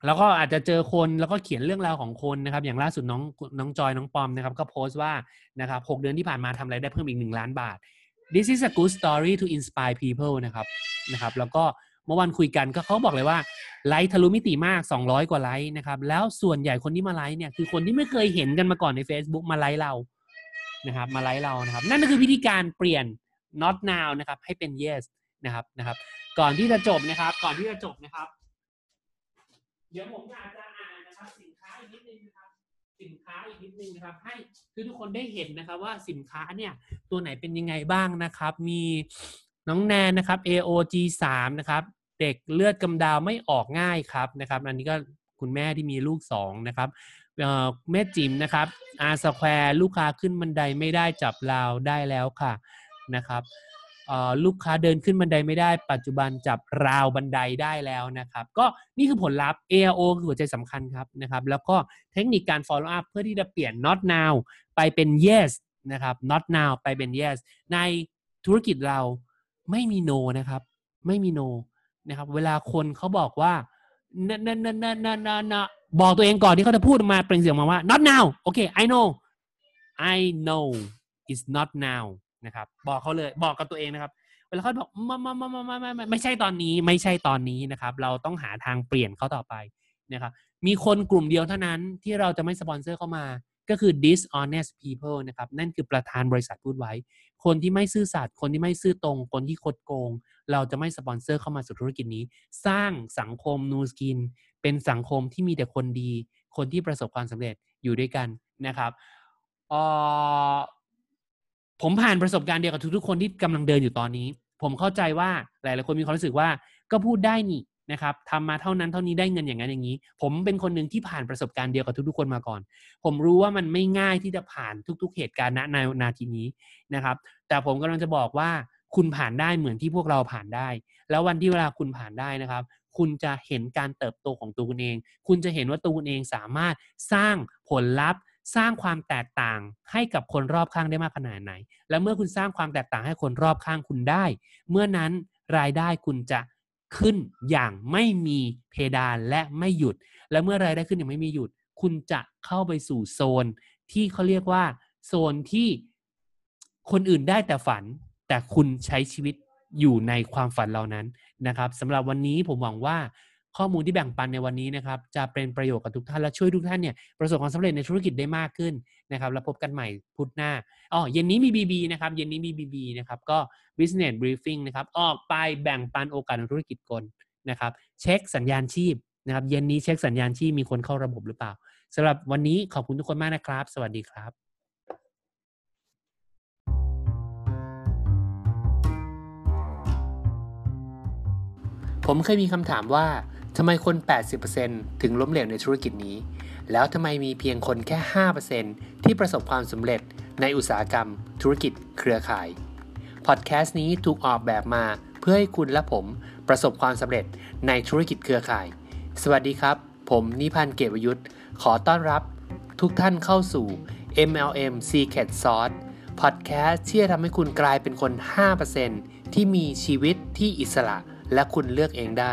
[0.06, 3.22] แล้วก็อาจจะเจอคนแล้วก็เขียนเรื่องราวของคนนะครับ อย่างล่าสุดน้อง
[3.58, 5.12] น้องจอยน้องปอมนะครับก็โพสต์ว่า
[5.60, 7.76] นะครับหกเดือนที่ผ่านมาทำอะไรได้เพิ่มอีกหนึ่งล้านบาท
[8.34, 10.66] this is a good story to inspire people นะครับ
[11.12, 11.64] นะครับ แล้วก็
[12.06, 13.38] เมื่อวันคุยกันก็เขาบอกเลยว่า
[13.88, 19.92] ไลค์ทะลุมิติมาก 200 กว่าไลค์นะครับ แล้วส่วนใหญ่คนที่มาไลค์เนี่ยคือคนที่ไม่เคยเห็นกันมาก่อนใน Facebook มาไลค์เรา
[20.86, 23.04] นะครับ มาไลค์เรานะครับ นั่นก็คือวิธีการเปลี่ยน
[23.62, 25.02] not now นะครับ ให้เป็น yes
[25.44, 25.96] นะครับนะครับ
[26.38, 28.28] ก่อนที่จะจบนะครับ ก่อนที่จะจบนะครับ
[29.92, 32.48] เดี๋ยวผมอาจจะอ่านนะครับสินค้าอีกนิดนึงนะครับ
[33.02, 34.34] สินค้าอีกนิดนึงนะครับ ให้
[34.74, 36.72] คือทุกคนได้เห็นนะครับว่าสินค้าเนี่ย
[37.10, 38.82] ตัวไหนเป็นยังไงบ้างนะครับ มี
[39.68, 40.94] น้องแนนนะครับ AOG
[41.28, 41.82] 3นะครับ
[42.20, 44.94] เด็กเลือดกำดาวไม่ออกง่ายครับนะครับ อันนี้ก็
[45.40, 46.88] คุณแม่ที่มีลูกสองนะครับ
[47.90, 48.66] แม่จิมนะครับ
[49.00, 52.52] อาสแควร์ลูกค้าขึ้นบันไดไม่ได้จับราวได้แล้วค่ะ
[53.14, 53.42] นะครับ
[54.44, 58.66] ลูกค้าเดินขึ้นบันไดไม่ได้ ปัจจุบันจับราวบันไดได้แล้วนะครับ ก็
[58.98, 61.76] นี่คือผลลัพธ์ ARO คือหัวใจสำคัญครับนะครับ แล้วก็
[62.12, 64.32] เทคนิคการ follow up เพื่อที่จะเปลี่ยน not now
[64.76, 65.50] ไปเป็น yes
[65.92, 67.36] นะครับ not now ไปเป็น yes
[67.72, 67.78] ใน
[68.46, 69.00] ธุรกิจเรา
[69.72, 70.62] ไม่มี no นะครับ
[71.06, 71.48] ไม่มี no
[72.08, 73.52] นะครับ เวลาคนเขาบอกว่า
[74.28, 75.62] นะนะนะนะนะนะนะ
[76.00, 79.06] บอกตัวเองก่อนที่เขาจะพูดมาเปล่งเสียงมาว่า not now โอเค I know
[80.14, 80.66] I know
[81.30, 82.04] it's not now
[82.46, 84.12] นะครับ บอกเขาเลยบอกกับตัวเองนะครับ
[84.48, 89.54] เวลาเขาบอกม่ไม่ไม่ไม่ไม่ไม่ไม่ใช่ตอนนี้ ไม่ใช่ตอนนี้นะครับ เราต้องหาทางเปลี่ยนเขาต่อไป
[90.12, 90.32] นะครับ
[90.66, 93.24] มีคนกลุ่มเดียวเท่านั้นที่เราจะไม่สปอนเซอร์เข้ามา
[93.72, 96.92] ก็คือ dishonest people นะครับ นั่นคือประธานบริษัทพูดไว้
[97.44, 100.10] คนที่ไม่ซื่อสัตย์คนที่ไม่ซื่อตรง คนที่คดโกง
[100.52, 102.24] เราจะไม่สปอนเซอร์เข้ามาสู่ธุรกิจนี้
[102.66, 104.18] สร้างสังคมนูสกิน
[104.62, 106.10] เป็นสังคมที่มีแต่คนดี
[106.56, 108.28] คนที่ประสบความสำเร็จอยู่ด้วยกัน
[108.66, 108.90] นะครับ
[111.82, 114.28] ผมผ่านประสบการณ์เดียวกับทุกๆคนที่กำลังเดินอยู่ตอนนี้
[114.62, 115.30] ผมเข้าใจว่า
[115.62, 116.48] หลายๆคนมีความรู้สึกว่า
[116.90, 122.60] ก็พูดได้นี่ นะครับทำมาเท่านั้นเท่านี้ได้เงินอย่างนั้นอย่างนี้ ผมเป็นคนหนึ่งที่ผ่านประสบการณ์เดียวกับทุกๆคนมาก่อน
[123.04, 126.46] ผมรู้ว่ามันไม่ง่ายที่จะผ่านทุก ๆ เหตุการณ์ณในนาทีนี้
[126.94, 127.16] นะครับ
[127.48, 128.50] แต่ผมกำลังจะบอกว่า
[128.96, 130.68] คุณผ่านได้เหมือนที่พวกเราผ่านได้
[131.10, 132.62] แล้ววันที่เวลาคุณผ่านได้นะครับ
[132.96, 134.96] คุณจะเห็นการเติบโตของตัวคุณเอง
[135.28, 136.74] คุณจะเห็นว่าตัวคุณเองสามารถ
[137.12, 137.36] สร้าง
[137.70, 138.22] ผลลัพธ์
[138.56, 139.60] สร้างความแตกต่าง
[139.92, 141.52] ให้กับคนรอบข้างได้มากขนาดไหน
[141.88, 144.24] และเมื่อคุณสร้างความแตกต่างให้คนรอบข้างคุณได้
[144.70, 145.12] เมื่อนั้น
[145.58, 146.40] รายได้คุณจะ
[146.98, 147.16] ขึ้น
[147.50, 149.96] อย่างไม่มีเพดานและไม่หยุด
[150.30, 151.50] และเมื่อรายได้ขึ้นอย่างไม่มีหยุด
[151.80, 153.46] คุณจะเข้าไปสู่โซน
[153.92, 154.64] ที่เขาเรียกว่า
[155.06, 155.68] โซนที่
[156.90, 157.82] คนอื่นได้แต่ฝัน
[158.28, 159.34] แต่คุณใช้ชีวิต
[159.80, 161.06] อยู่ในความฝันเหล่านั้น
[161.46, 162.96] นะครับสำหรับวันนี้ผมหวังว่า
[163.58, 168.74] ข้อมูลที่แบ่งปันในวันนี้นะครับ จะเป็นประโยชน์กับทุกท่าน และช่วยทุกท่านเนี่ยประสบความสำเร็จในธุรกิจได้มากขึ้น
[169.12, 169.86] นะครับ แล้วพบกันใหม่
[170.16, 170.52] พุธหน้า
[170.92, 173.38] อ๋อเย็นนี้มี BB นะครับ เย็นนี้มี BB นะครับ ก็
[173.78, 177.02] business briefing นะครับ ออกไปแบ่งปันโอกาสในธุรกิจกล
[177.50, 178.94] นะครับ เช็คสัญญาณชีพ
[179.26, 181.52] นะครับ เย็นนี้เช็คสัญญาณชีพมีคนเข้าระบบหรือเปล่า
[181.94, 184.32] สำหรับวันนี้ขอบคุณทุกคนมากนะครับ สวัสดีครับ
[192.06, 193.06] ผมเคยมีคำถามว่า
[193.56, 193.96] ทำไมคน
[194.50, 196.16] 80%ถึงล้มเหลวในธุรกิจนี้
[196.72, 197.98] แล้วทำไมมีเพียงคนแค่
[198.52, 200.00] 5%ที่ประสบความสำเร็จ
[200.40, 201.08] ในอุตสาหกรรม
[201.42, 202.48] ธุรกิจเครือข่าย
[203.26, 204.84] พอดแคสต์นี้ถูกออกแบบมา
[205.20, 206.04] เพื่อให้คุณและผม
[206.48, 207.24] ประสบความสำเร็จ
[207.66, 208.66] ในธุรกิจเครือข่าย
[209.22, 209.76] สวัสดีครับ
[210.10, 211.24] ผมนิพันธ์เกตวยุทธ์
[211.62, 212.22] ขอต้อนรับ
[212.80, 213.66] ทุกท่านเข้าสู่
[214.30, 215.76] MLM Secret Sauce
[216.20, 218.12] พอดแคสต์ที่จะทำให้คุณกลายเป็นคน
[218.72, 220.96] 5%ที่มีชีวิตที่อิสระ
[221.34, 222.26] และคุณเลือกเองได